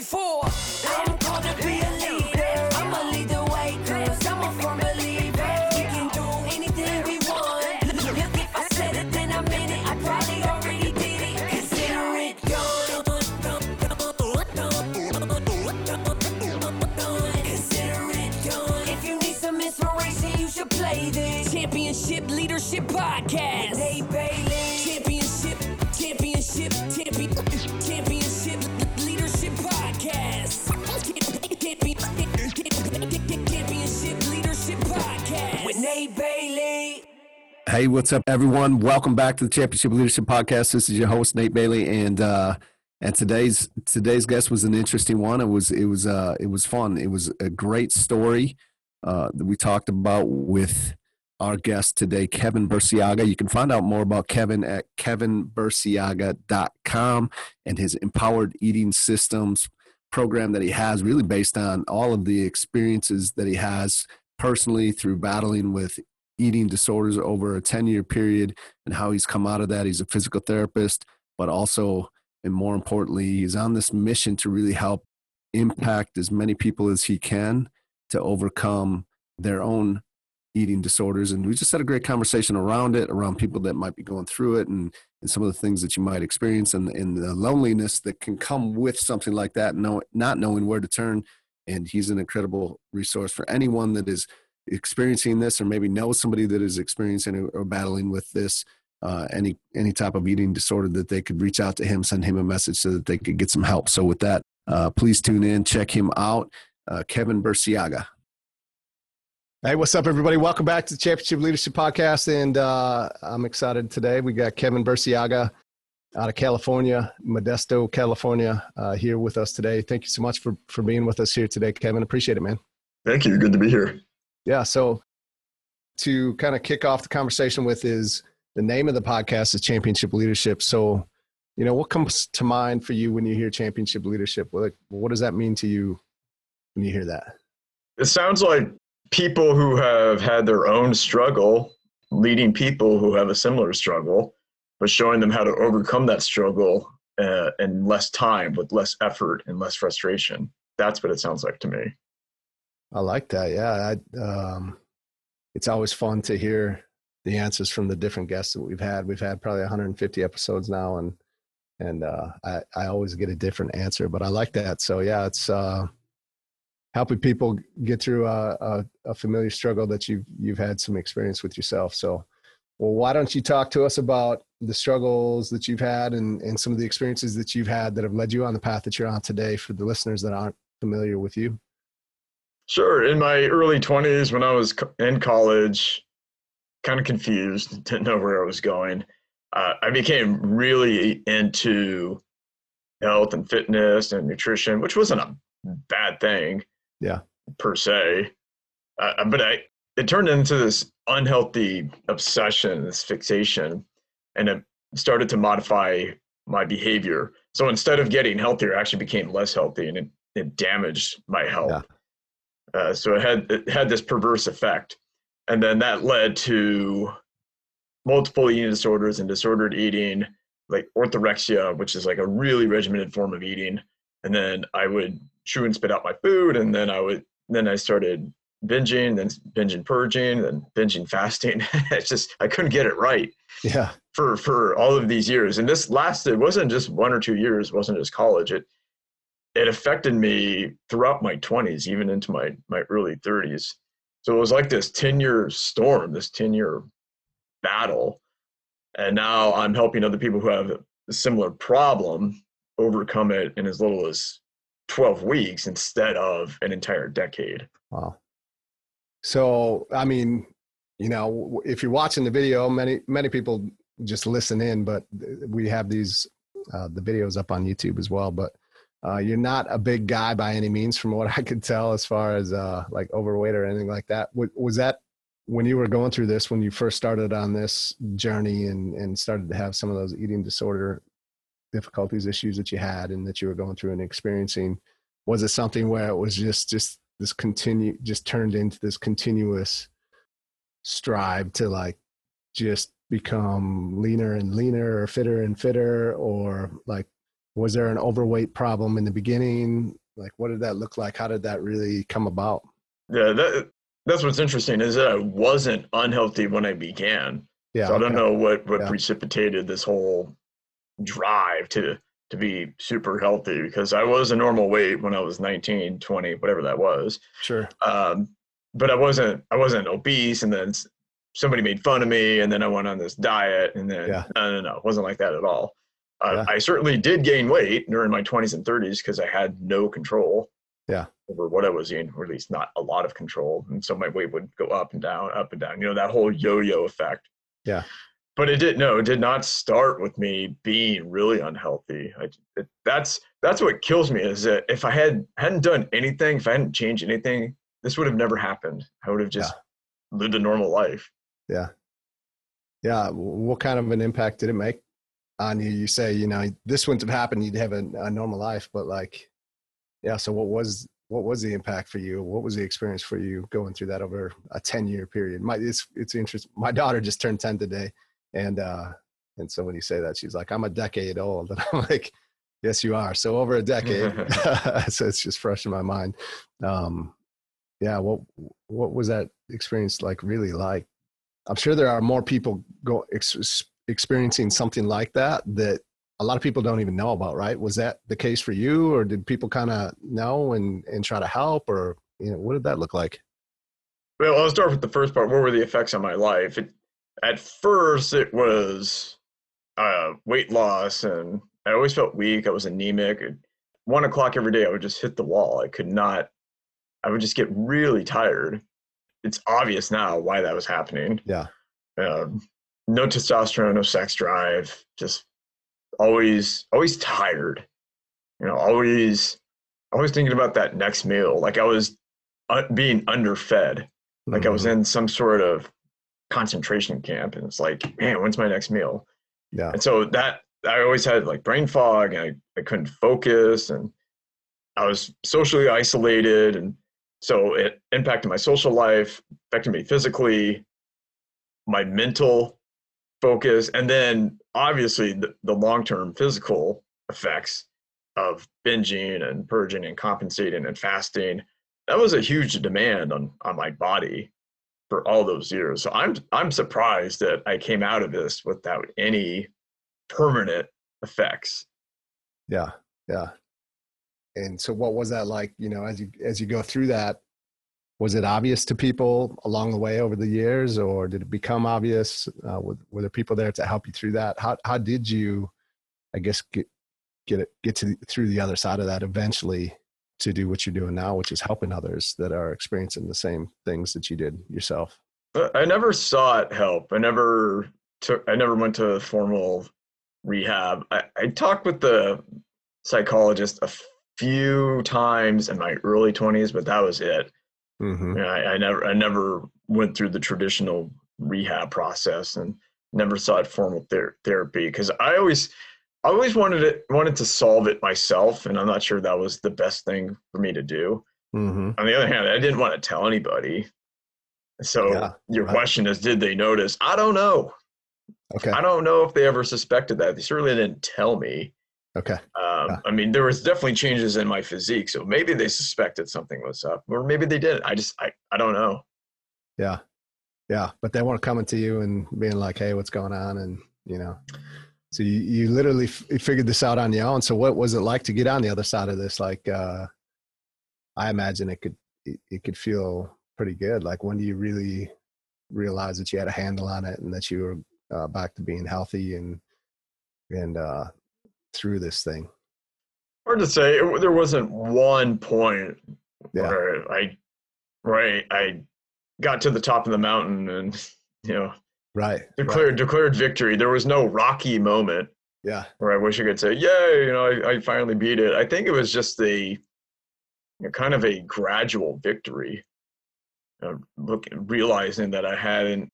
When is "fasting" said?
231.08-231.62, 450.78-451.42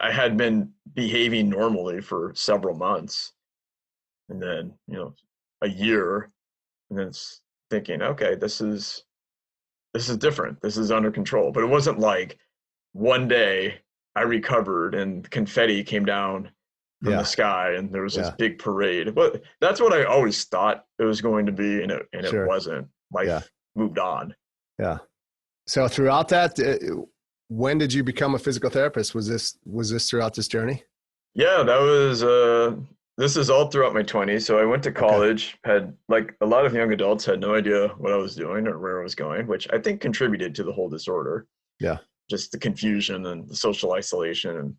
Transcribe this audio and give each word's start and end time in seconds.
I 0.00 0.12
had 0.12 0.36
been 0.36 0.72
behaving 0.94 1.48
normally 1.48 2.02
for 2.02 2.32
several 2.34 2.76
months, 2.76 3.32
and 4.28 4.40
then 4.42 4.72
you 4.88 4.94
know, 4.96 5.14
a 5.62 5.68
year, 5.68 6.30
and 6.90 6.98
then 6.98 7.08
it's 7.08 7.40
thinking, 7.70 8.02
okay, 8.02 8.34
this 8.34 8.60
is 8.60 9.04
this 9.94 10.08
is 10.08 10.16
different. 10.18 10.60
This 10.60 10.76
is 10.76 10.90
under 10.90 11.10
control. 11.10 11.50
But 11.52 11.62
it 11.62 11.68
wasn't 11.68 11.98
like 11.98 12.38
one 12.92 13.26
day 13.28 13.80
I 14.14 14.22
recovered 14.22 14.94
and 14.94 15.28
confetti 15.30 15.82
came 15.82 16.04
down 16.04 16.50
from 17.02 17.12
Yeah. 17.12 17.18
the 17.18 17.24
sky 17.24 17.72
and 17.74 17.92
there 17.92 18.02
was 18.02 18.14
this 18.14 18.30
big 18.38 18.58
parade. 18.58 19.14
But 19.14 19.42
that's 19.60 19.80
what 19.80 19.92
I 19.92 20.04
always 20.04 20.44
thought 20.44 20.84
it 20.98 21.04
was 21.04 21.20
going 21.20 21.46
to 21.46 21.52
be, 21.52 21.82
and 21.82 21.90
it 21.92 22.06
and 22.12 22.26
Sure. 22.26 22.44
it 22.44 22.48
wasn't. 22.48 22.88
Life 23.12 23.26
Yeah. 23.26 23.40
moved 23.74 23.98
on. 23.98 24.34
Yeah. 24.78 24.98
So 25.66 25.88
throughout 25.88 26.28
that, 26.28 26.58
uh, 26.60 27.02
when 27.48 27.78
did 27.78 27.92
you 27.92 28.02
become 28.04 28.34
a 28.34 28.38
physical 28.38 28.70
therapist? 28.70 29.14
Was 29.14 29.28
this 29.28 29.58
was 29.64 29.90
this 29.90 30.08
throughout 30.10 30.34
this 30.34 30.48
journey? 30.48 30.82
Yeah, 31.34 31.62
that 31.62 31.80
was 31.80 32.22
uh 32.22 32.76
this 33.18 33.36
is 33.36 33.48
all 33.48 33.68
throughout 33.68 33.94
my 33.94 34.02
20s. 34.02 34.42
So 34.42 34.58
I 34.58 34.64
went 34.64 34.82
to 34.84 34.92
college, 34.92 35.56
had 35.64 35.96
like 36.08 36.34
a 36.40 36.46
lot 36.46 36.66
of 36.66 36.74
young 36.74 36.92
adults 36.92 37.24
had 37.24 37.40
no 37.40 37.54
idea 37.54 37.88
what 37.98 38.12
I 38.12 38.16
was 38.16 38.34
doing 38.36 38.66
or 38.66 38.78
where 38.78 39.00
I 39.00 39.02
was 39.02 39.14
going, 39.14 39.46
which 39.46 39.66
I 39.72 39.78
think 39.78 40.00
contributed 40.00 40.54
to 40.56 40.64
the 40.64 40.72
whole 40.72 40.88
disorder. 40.88 41.46
Yeah. 41.80 41.98
Just 42.28 42.52
the 42.52 42.58
confusion 42.58 43.24
and 43.26 43.48
the 43.48 43.56
social 43.56 43.92
isolation 43.92 44.56
and 44.56 44.74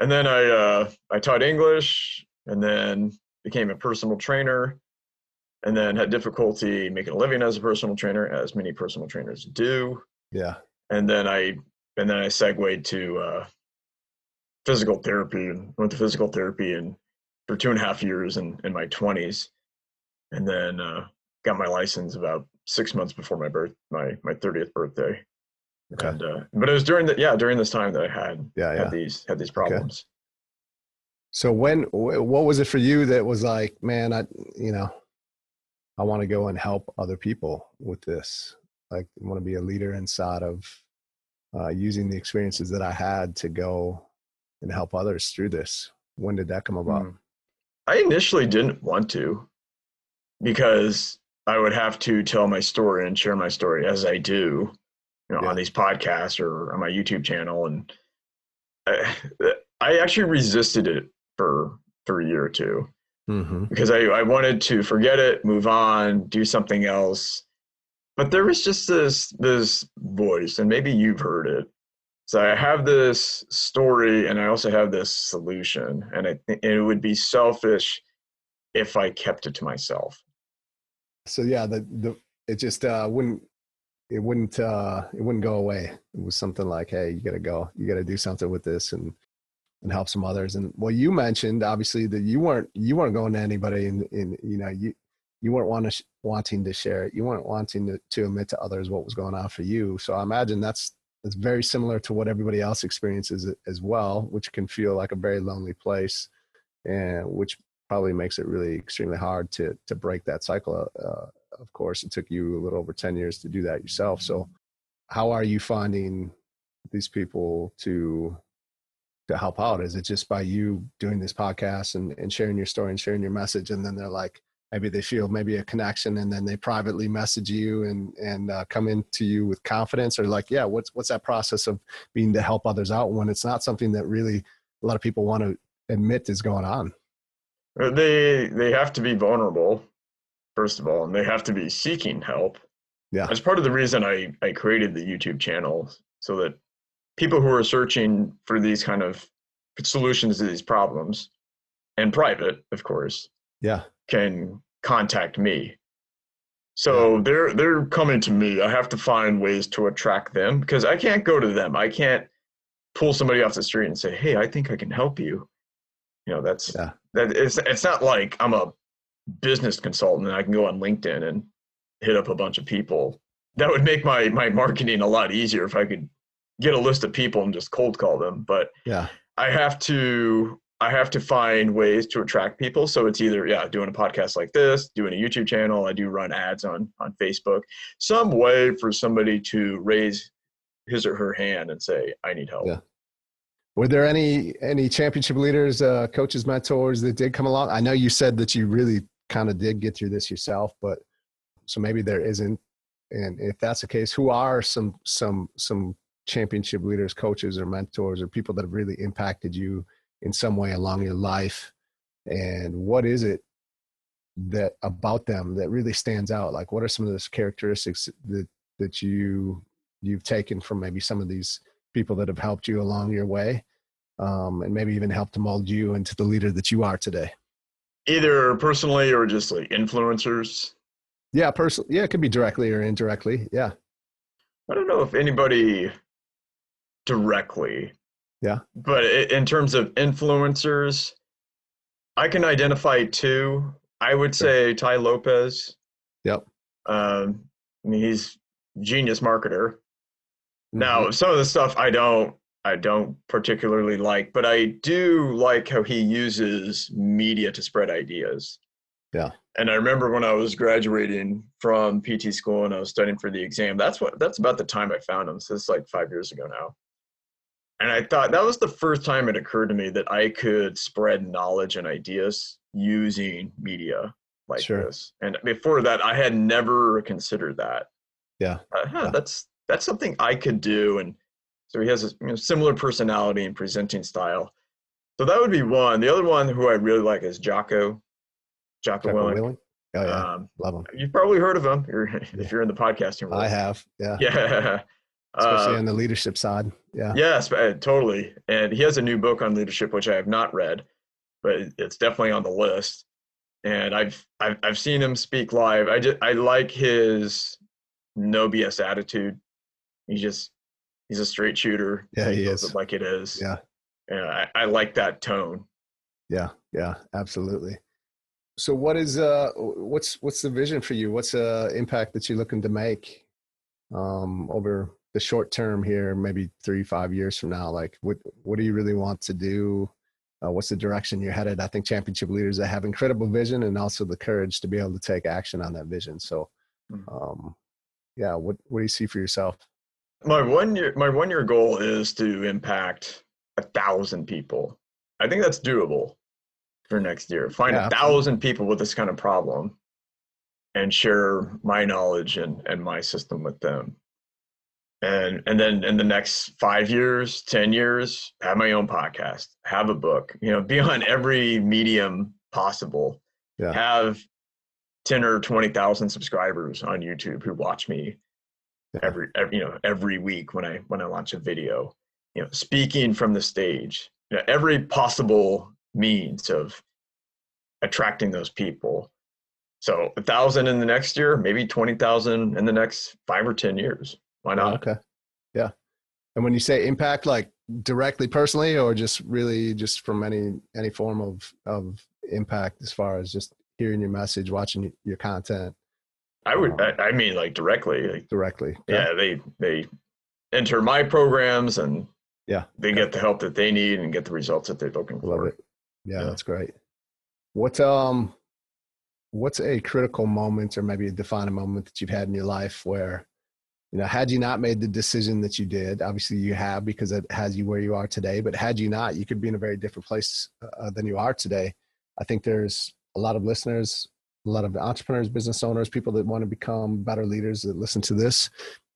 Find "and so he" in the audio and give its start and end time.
280.98-281.88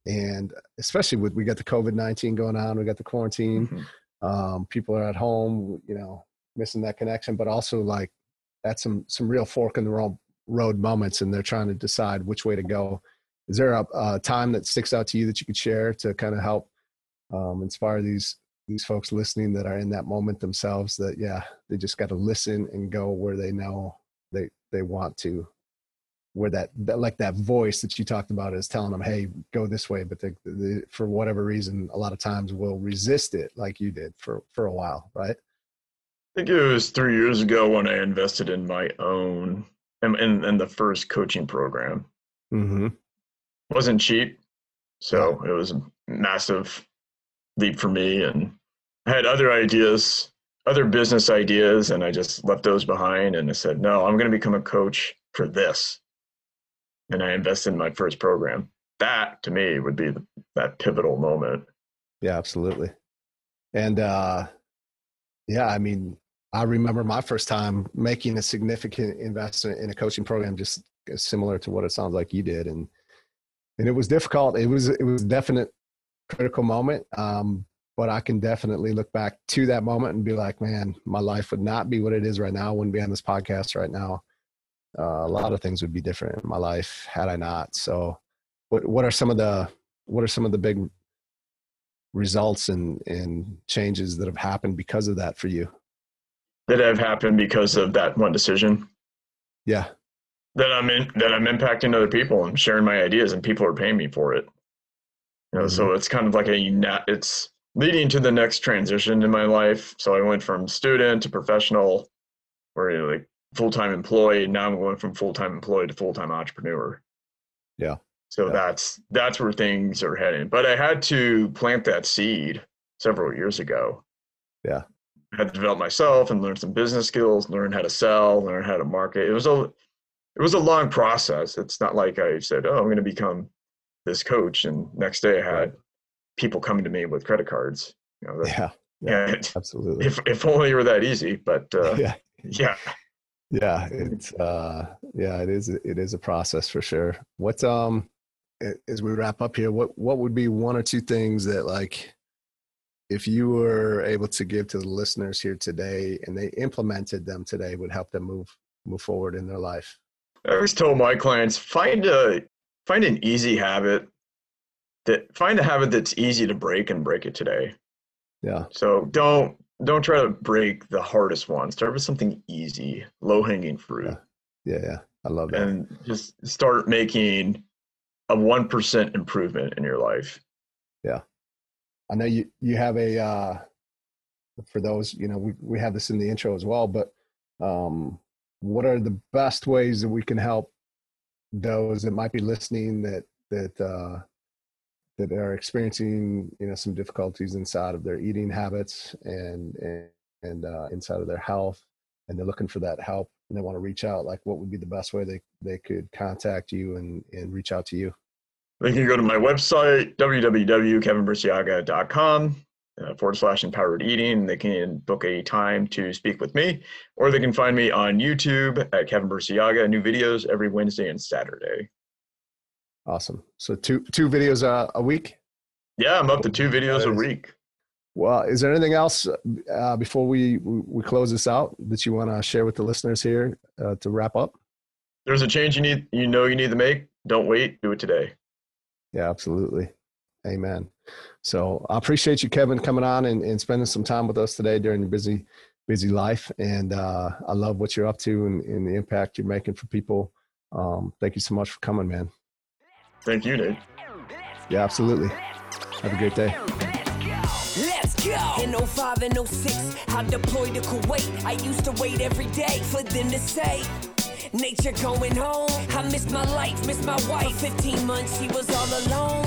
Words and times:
and 0.06 0.52
especially 0.78 1.18
with 1.18 1.32
we 1.34 1.44
got 1.44 1.56
the 1.56 1.64
COVID 1.64 1.94
nineteen 1.94 2.34
going 2.34 2.56
on, 2.56 2.78
we 2.78 2.84
got 2.84 2.96
the 2.96 3.04
quarantine 3.04 3.68
Mhm. 3.68 3.84
um, 4.28 4.66
people 4.66 4.94
are 4.96 5.04
at 5.08 5.16
home 5.16 5.80
you 5.86 5.94
know 5.96 6.24
missing 6.56 6.82
that 6.82 6.96
connection 6.98 7.34
but 7.36 7.48
also 7.48 7.80
like 7.80 8.10
that's 8.62 8.82
some 8.82 9.04
some 9.08 9.26
real 9.28 9.44
fork 9.44 9.78
in 9.78 9.84
the 9.84 10.16
road 10.48 10.78
moments 10.78 11.22
and 11.22 11.32
they're 11.32 11.42
trying 11.42 11.68
to 11.68 11.74
decide 11.74 12.22
which 12.24 12.44
way 12.44 12.54
to 12.56 12.62
go 12.62 13.00
is 13.52 13.58
there 13.58 13.74
a, 13.74 13.86
a 13.94 14.18
time 14.18 14.50
that 14.50 14.64
sticks 14.64 14.94
out 14.94 15.06
to 15.06 15.18
you 15.18 15.26
that 15.26 15.38
you 15.38 15.44
could 15.44 15.56
share 15.56 15.92
to 15.92 16.14
kind 16.14 16.34
of 16.34 16.40
help 16.40 16.70
um, 17.34 17.60
inspire 17.62 18.00
these 18.00 18.36
these 18.66 18.82
folks 18.82 19.12
listening 19.12 19.52
that 19.52 19.66
are 19.66 19.78
in 19.78 19.90
that 19.90 20.06
moment 20.06 20.40
themselves 20.40 20.96
that 20.96 21.18
yeah 21.18 21.42
they 21.68 21.76
just 21.76 21.98
got 21.98 22.08
to 22.08 22.14
listen 22.14 22.66
and 22.72 22.90
go 22.90 23.10
where 23.10 23.36
they 23.36 23.52
know 23.52 23.94
they 24.32 24.48
they 24.70 24.80
want 24.80 25.18
to? 25.18 25.46
Where 26.32 26.48
that, 26.48 26.70
that 26.76 26.98
like 26.98 27.18
that 27.18 27.34
voice 27.34 27.82
that 27.82 27.98
you 27.98 28.06
talked 28.06 28.30
about 28.30 28.54
is 28.54 28.68
telling 28.68 28.90
them 28.90 29.02
hey 29.02 29.26
go 29.52 29.66
this 29.66 29.90
way 29.90 30.02
but 30.02 30.18
they, 30.18 30.32
they 30.46 30.80
for 30.88 31.06
whatever 31.06 31.44
reason 31.44 31.90
a 31.92 31.98
lot 31.98 32.14
of 32.14 32.18
times 32.18 32.54
will 32.54 32.78
resist 32.78 33.34
it 33.34 33.52
like 33.54 33.80
you 33.80 33.90
did 33.90 34.14
for 34.16 34.42
for 34.52 34.64
a 34.64 34.72
while 34.72 35.10
right? 35.12 35.36
I 35.36 36.32
think 36.34 36.48
it 36.48 36.58
was 36.58 36.88
three 36.88 37.16
years 37.16 37.42
ago 37.42 37.68
when 37.68 37.86
I 37.86 38.02
invested 38.02 38.48
in 38.48 38.66
my 38.66 38.88
own 38.98 39.66
in, 40.02 40.16
in, 40.18 40.42
in 40.42 40.56
the 40.56 40.66
first 40.66 41.10
coaching 41.10 41.46
program. 41.46 42.06
mm-hmm 42.50 42.88
wasn't 43.74 44.00
cheap, 44.00 44.38
so 45.00 45.42
it 45.44 45.50
was 45.50 45.72
a 45.72 45.82
massive 46.08 46.86
leap 47.56 47.78
for 47.78 47.88
me. 47.88 48.24
And 48.24 48.52
I 49.06 49.10
had 49.10 49.26
other 49.26 49.52
ideas, 49.52 50.30
other 50.66 50.84
business 50.84 51.30
ideas, 51.30 51.90
and 51.90 52.04
I 52.04 52.10
just 52.10 52.44
left 52.44 52.62
those 52.62 52.84
behind. 52.84 53.36
And 53.36 53.48
I 53.48 53.52
said, 53.52 53.80
no, 53.80 54.06
I'm 54.06 54.16
going 54.16 54.30
to 54.30 54.36
become 54.36 54.54
a 54.54 54.60
coach 54.60 55.14
for 55.32 55.48
this. 55.48 56.00
And 57.10 57.22
I 57.22 57.32
invested 57.32 57.72
in 57.72 57.78
my 57.78 57.90
first 57.90 58.18
program. 58.18 58.68
That 58.98 59.42
to 59.42 59.50
me 59.50 59.80
would 59.80 59.96
be 59.96 60.12
that 60.54 60.78
pivotal 60.78 61.16
moment. 61.16 61.64
Yeah, 62.20 62.38
absolutely. 62.38 62.90
And 63.74 63.98
uh 63.98 64.46
yeah, 65.48 65.66
I 65.66 65.78
mean, 65.78 66.16
I 66.52 66.62
remember 66.62 67.02
my 67.02 67.20
first 67.20 67.48
time 67.48 67.86
making 67.94 68.38
a 68.38 68.42
significant 68.42 69.20
investment 69.20 69.80
in 69.80 69.90
a 69.90 69.94
coaching 69.94 70.24
program 70.24 70.56
just 70.56 70.82
similar 71.16 71.58
to 71.58 71.70
what 71.70 71.84
it 71.84 71.90
sounds 71.90 72.14
like 72.14 72.32
you 72.32 72.42
did 72.42 72.66
and 72.66 72.86
and 73.78 73.88
it 73.88 73.92
was 73.92 74.08
difficult. 74.08 74.58
It 74.58 74.66
was 74.66 74.88
it 74.88 75.02
was 75.02 75.22
a 75.22 75.26
definite 75.26 75.70
critical 76.28 76.62
moment. 76.62 77.06
Um 77.16 77.64
but 77.96 78.08
I 78.08 78.20
can 78.20 78.40
definitely 78.40 78.92
look 78.92 79.12
back 79.12 79.36
to 79.48 79.66
that 79.66 79.84
moment 79.84 80.14
and 80.14 80.24
be 80.24 80.32
like, 80.32 80.62
man, 80.62 80.94
my 81.04 81.20
life 81.20 81.50
would 81.50 81.60
not 81.60 81.90
be 81.90 82.00
what 82.00 82.14
it 82.14 82.24
is 82.24 82.40
right 82.40 82.52
now. 82.52 82.68
I 82.68 82.72
wouldn't 82.72 82.94
be 82.94 83.02
on 83.02 83.10
this 83.10 83.20
podcast 83.20 83.76
right 83.76 83.90
now. 83.90 84.22
Uh, 84.98 85.26
a 85.26 85.28
lot 85.28 85.52
of 85.52 85.60
things 85.60 85.82
would 85.82 85.92
be 85.92 86.00
different 86.00 86.42
in 86.42 86.48
my 86.48 86.56
life 86.56 87.06
had 87.10 87.28
I 87.28 87.36
not. 87.36 87.74
So, 87.74 88.18
what 88.70 88.86
what 88.86 89.04
are 89.04 89.10
some 89.10 89.30
of 89.30 89.36
the 89.36 89.68
what 90.06 90.24
are 90.24 90.28
some 90.28 90.46
of 90.46 90.52
the 90.52 90.58
big 90.58 90.88
results 92.14 92.68
and 92.68 93.00
and 93.06 93.56
changes 93.66 94.16
that 94.18 94.26
have 94.26 94.36
happened 94.36 94.76
because 94.76 95.08
of 95.08 95.16
that 95.16 95.36
for 95.36 95.48
you 95.48 95.68
that 96.68 96.78
have 96.78 96.98
happened 96.98 97.36
because 97.36 97.76
of 97.76 97.92
that 97.92 98.16
one 98.18 98.32
decision 98.32 98.88
yeah 99.64 99.88
that 100.54 100.72
i'm 100.72 100.90
in 100.90 101.10
that 101.16 101.32
i'm 101.32 101.44
impacting 101.44 101.94
other 101.94 102.08
people 102.08 102.46
and 102.46 102.58
sharing 102.58 102.84
my 102.84 103.02
ideas 103.02 103.32
and 103.32 103.42
people 103.42 103.66
are 103.66 103.74
paying 103.74 103.96
me 103.96 104.08
for 104.08 104.34
it 104.34 104.44
you 105.52 105.58
know 105.58 105.66
mm-hmm. 105.66 105.74
so 105.74 105.92
it's 105.92 106.08
kind 106.08 106.26
of 106.26 106.34
like 106.34 106.48
a 106.48 107.02
it's 107.08 107.50
leading 107.74 108.08
to 108.08 108.20
the 108.20 108.30
next 108.30 108.60
transition 108.60 109.22
in 109.22 109.30
my 109.30 109.44
life 109.44 109.94
so 109.98 110.14
i 110.14 110.20
went 110.20 110.42
from 110.42 110.68
student 110.68 111.22
to 111.22 111.28
professional 111.28 112.08
or 112.76 112.90
you 112.90 112.98
know, 112.98 113.06
like 113.06 113.26
full-time 113.54 113.92
employee 113.92 114.46
now 114.46 114.66
i'm 114.66 114.76
going 114.76 114.96
from 114.96 115.14
full-time 115.14 115.52
employee 115.52 115.86
to 115.86 115.94
full-time 115.94 116.30
entrepreneur 116.30 117.00
yeah 117.78 117.96
so 118.32 118.46
yeah. 118.46 118.52
that's 118.52 118.98
that's 119.10 119.38
where 119.38 119.52
things 119.52 120.02
are 120.02 120.16
heading. 120.16 120.48
But 120.48 120.64
I 120.64 120.74
had 120.74 121.02
to 121.02 121.50
plant 121.50 121.84
that 121.84 122.06
seed 122.06 122.64
several 122.98 123.36
years 123.36 123.60
ago. 123.60 124.04
Yeah. 124.64 124.84
I 125.34 125.36
had 125.36 125.48
to 125.48 125.52
develop 125.52 125.78
myself 125.78 126.30
and 126.30 126.40
learn 126.40 126.56
some 126.56 126.72
business 126.72 127.06
skills, 127.06 127.50
learn 127.50 127.72
how 127.72 127.82
to 127.82 127.90
sell, 127.90 128.42
learn 128.42 128.64
how 128.64 128.78
to 128.78 128.86
market. 128.86 129.28
It 129.28 129.34
was 129.34 129.46
a 129.46 129.70
it 130.36 130.42
was 130.42 130.54
a 130.54 130.58
long 130.58 130.88
process. 130.88 131.58
It's 131.58 131.80
not 131.80 131.94
like 131.94 132.18
I 132.18 132.38
said, 132.38 132.66
"Oh, 132.66 132.78
I'm 132.78 132.84
going 132.84 132.96
to 132.96 133.02
become 133.02 133.48
this 134.06 134.22
coach," 134.22 134.64
and 134.64 134.88
next 134.94 135.20
day 135.20 135.42
I 135.42 135.60
had 135.60 135.72
people 136.36 136.60
coming 136.60 136.84
to 136.84 136.90
me 136.90 137.06
with 137.06 137.24
credit 137.24 137.46
cards. 137.46 137.94
You 138.20 138.28
know, 138.28 138.44
that, 138.44 138.48
yeah, 138.48 138.70
yeah, 139.00 139.26
yeah 139.28 139.42
absolutely. 139.56 140.06
If 140.06 140.18
if 140.26 140.46
only 140.46 140.70
it 140.70 140.74
were 140.74 140.84
that 140.84 141.04
easy, 141.04 141.36
but 141.36 141.66
uh, 141.74 141.94
yeah, 141.94 142.14
yeah, 142.44 142.76
yeah. 143.50 143.88
It's 143.90 144.32
uh, 144.34 144.94
yeah, 145.14 145.42
it 145.42 145.48
is. 145.48 145.68
It 145.68 145.98
is 145.98 146.14
a 146.14 146.18
process 146.18 146.68
for 146.68 146.80
sure. 146.80 147.16
What 147.36 147.62
um, 147.62 148.08
as 148.88 149.02
we 149.02 149.12
wrap 149.12 149.42
up 149.42 149.56
here, 149.56 149.70
what 149.70 149.96
what 149.98 150.18
would 150.18 150.34
be 150.34 150.48
one 150.48 150.76
or 150.76 150.82
two 150.82 151.00
things 151.00 151.44
that 151.44 151.66
like 151.66 152.14
if 153.10 153.28
you 153.28 153.50
were 153.50 154.02
able 154.02 154.28
to 154.28 154.44
give 154.44 154.66
to 154.68 154.78
the 154.78 154.88
listeners 154.88 155.38
here 155.38 155.56
today 155.56 156.18
and 156.26 156.36
they 156.36 156.48
implemented 156.56 157.26
them 157.26 157.44
today 157.44 157.76
would 157.76 157.92
help 157.92 158.10
them 158.10 158.22
move 158.22 158.48
move 158.86 159.02
forward 159.02 159.34
in 159.34 159.46
their 159.46 159.58
life? 159.58 159.98
I 160.46 160.54
always 160.54 160.74
tell 160.74 160.94
my 160.94 161.14
clients 161.14 161.56
find 161.56 162.04
a 162.06 162.42
find 162.86 163.04
an 163.04 163.24
easy 163.24 163.56
habit 163.56 164.08
that 165.06 165.36
find 165.36 165.58
a 165.58 165.62
habit 165.62 165.90
that's 165.90 166.14
easy 166.16 166.46
to 166.46 166.54
break 166.54 166.90
and 166.90 167.04
break 167.04 167.26
it 167.26 167.34
today. 167.34 167.74
Yeah. 168.42 168.64
So 168.70 169.06
don't 169.10 169.56
don't 169.84 170.02
try 170.02 170.22
to 170.22 170.28
break 170.28 170.88
the 170.88 171.02
hardest 171.02 171.48
one. 171.48 171.70
Start 171.70 171.92
with 171.92 172.02
something 172.02 172.42
easy, 172.48 173.04
low 173.20 173.42
hanging 173.42 173.76
fruit. 173.76 174.16
Yeah. 174.64 174.74
yeah, 174.74 174.80
yeah. 174.82 174.98
I 175.24 175.28
love 175.28 175.50
that. 175.50 175.62
And 175.62 175.98
just 176.04 176.34
start 176.46 176.88
making 176.88 177.62
a 178.28 178.36
1% 178.36 179.14
improvement 179.14 179.74
in 179.76 179.84
your 179.84 179.98
life. 179.98 180.40
Yeah. 181.04 181.20
I 182.10 182.14
know 182.14 182.24
you, 182.24 182.46
you 182.60 182.76
have 182.76 182.96
a, 182.96 183.18
uh, 183.18 183.58
for 184.66 184.80
those, 184.80 185.14
you 185.14 185.28
know, 185.28 185.38
we, 185.38 185.52
we 185.60 185.78
have 185.78 185.94
this 185.94 186.10
in 186.10 186.18
the 186.18 186.28
intro 186.28 186.54
as 186.54 186.64
well, 186.64 186.86
but 186.86 187.12
um, 187.60 188.18
what 188.62 188.86
are 188.86 189.00
the 189.00 189.18
best 189.32 189.66
ways 189.66 190.02
that 190.02 190.08
we 190.08 190.22
can 190.22 190.38
help 190.38 190.70
those 191.52 192.02
that 192.02 192.12
might 192.12 192.30
be 192.32 192.38
listening 192.38 193.02
that, 193.02 193.24
that, 193.50 193.80
uh, 193.80 194.20
that 195.18 195.32
are 195.32 195.54
experiencing, 195.54 196.48
you 196.58 196.68
know, 196.68 196.74
some 196.74 196.94
difficulties 196.94 197.56
inside 197.56 197.94
of 197.94 198.02
their 198.04 198.20
eating 198.20 198.48
habits 198.48 199.14
and, 199.24 199.74
and, 199.76 200.08
and 200.42 200.64
uh, 200.64 200.86
inside 200.92 201.20
of 201.20 201.26
their 201.26 201.36
health 201.38 201.84
and 202.28 202.38
they're 202.38 202.46
looking 202.46 202.68
for 202.68 202.78
that 202.78 203.00
help 203.00 203.28
and 203.48 203.58
they 203.58 203.62
want 203.62 203.74
to 203.74 203.80
reach 203.80 204.04
out 204.04 204.24
like 204.24 204.38
what 204.44 204.58
would 204.58 204.70
be 204.70 204.76
the 204.76 204.86
best 204.86 205.12
way 205.12 205.24
they, 205.24 205.40
they 205.60 205.78
could 205.78 206.08
contact 206.12 206.70
you 206.72 206.96
and, 206.96 207.24
and 207.32 207.52
reach 207.52 207.72
out 207.72 207.84
to 207.86 207.96
you? 207.96 208.14
They 208.80 208.92
can 208.92 209.06
go 209.06 209.16
to 209.16 209.22
my 209.22 209.36
website, 209.36 210.16
www.kevinburciaga.com 210.16 212.56
uh, 213.00 213.14
forward 213.14 213.36
slash 213.36 213.64
empowered 213.64 214.02
eating. 214.02 214.46
They 214.46 214.56
can 214.56 214.98
book 214.98 215.24
a 215.24 215.42
time 215.42 215.86
to 215.88 216.12
speak 216.12 216.40
with 216.40 216.54
me, 216.54 216.82
or 217.16 217.30
they 217.30 217.40
can 217.40 217.52
find 217.52 217.74
me 217.74 217.90
on 217.90 218.18
YouTube 218.18 218.86
at 218.92 219.08
Kevin 219.08 219.28
Burciaga. 219.28 219.88
New 219.88 220.02
videos 220.02 220.46
every 220.48 220.68
Wednesday 220.68 221.08
and 221.08 221.20
Saturday. 221.20 221.88
Awesome. 223.06 223.42
So 223.58 223.74
two 223.74 224.04
two 224.12 224.28
videos 224.28 224.62
uh, 224.62 224.88
a 224.94 225.02
week. 225.02 225.36
Yeah, 225.98 226.18
I'm 226.18 226.30
up 226.30 226.42
to 226.42 226.50
two 226.50 226.70
videos 226.70 227.04
a 227.04 227.12
week. 227.12 227.52
Well, 228.14 228.42
is 228.42 228.60
there 228.60 228.70
anything 228.70 228.92
else 228.92 229.26
uh, 229.72 229.96
before 229.96 230.26
we 230.26 230.58
we 230.58 231.02
close 231.02 231.30
this 231.30 231.46
out 231.46 231.74
that 231.88 232.04
you 232.04 232.12
want 232.12 232.30
to 232.30 232.42
share 232.42 232.64
with 232.64 232.76
the 232.76 232.82
listeners 232.82 233.22
here 233.22 233.58
uh, 233.82 233.94
to 233.96 234.10
wrap 234.10 234.36
up? 234.36 234.54
There's 235.24 235.42
a 235.42 235.48
change 235.48 235.76
you 235.76 235.82
need. 235.82 236.06
You 236.12 236.26
know 236.26 236.44
you 236.44 236.56
need 236.56 236.70
to 236.70 236.76
make. 236.76 237.06
Don't 237.26 237.46
wait. 237.46 237.80
Do 237.80 237.92
it 237.92 237.98
today. 237.98 238.34
Yeah, 239.12 239.30
absolutely. 239.30 239.88
Amen. 240.46 240.88
So 241.42 241.84
I 241.90 241.98
appreciate 241.98 242.42
you, 242.42 242.48
Kevin, 242.48 242.78
coming 242.78 243.04
on 243.04 243.24
and, 243.26 243.42
and 243.42 243.60
spending 243.60 243.86
some 243.86 244.04
time 244.04 244.26
with 244.26 244.38
us 244.38 244.54
today 244.54 244.78
during 244.78 245.00
your 245.00 245.10
busy, 245.10 245.44
busy 245.88 246.08
life. 246.08 246.50
And 246.58 246.92
uh, 246.92 247.30
I 247.46 247.52
love 247.52 247.78
what 247.78 247.96
you're 247.96 248.06
up 248.06 248.18
to 248.18 248.46
and, 248.46 248.62
and, 248.64 248.86
the 248.86 248.94
impact 248.94 249.38
you're 249.38 249.46
making 249.46 249.74
for 249.74 249.86
people. 249.88 250.32
Um, 250.70 251.12
thank 251.20 251.34
you 251.34 251.40
so 251.40 251.54
much 251.54 251.70
for 251.70 251.80
coming, 251.80 252.08
man. 252.08 252.30
Thank 253.24 253.44
you, 253.44 253.56
Nate. 253.56 253.78
Yeah, 254.68 254.84
absolutely. 254.84 255.28
Have 256.02 256.12
a 256.12 256.16
great 256.16 256.34
day. 256.34 256.56
Let's 257.78 258.14
go. 258.24 258.62
In 258.62 258.72
05 258.74 259.22
and 259.22 259.48
06, 259.48 259.96
I 260.08 260.24
deployed 260.24 260.74
to 260.74 260.80
Kuwait. 260.80 261.44
I 261.44 261.52
used 261.64 261.84
to 261.84 261.92
wait 261.92 262.20
every 262.20 262.46
day 262.46 262.80
for 262.84 263.02
them 263.02 263.30
to 263.30 263.38
say, 263.38 263.82
Nature 264.52 264.92
going 264.92 265.34
home. 265.34 265.70
I 265.90 266.02
miss 266.10 266.30
my 266.30 266.44
life, 266.52 266.86
miss 266.86 267.02
my 267.06 267.18
wife. 267.28 267.56
15 267.56 268.06
months, 268.06 268.38
she 268.38 268.48
was 268.48 268.68
all 268.70 269.06
alone. 269.06 269.46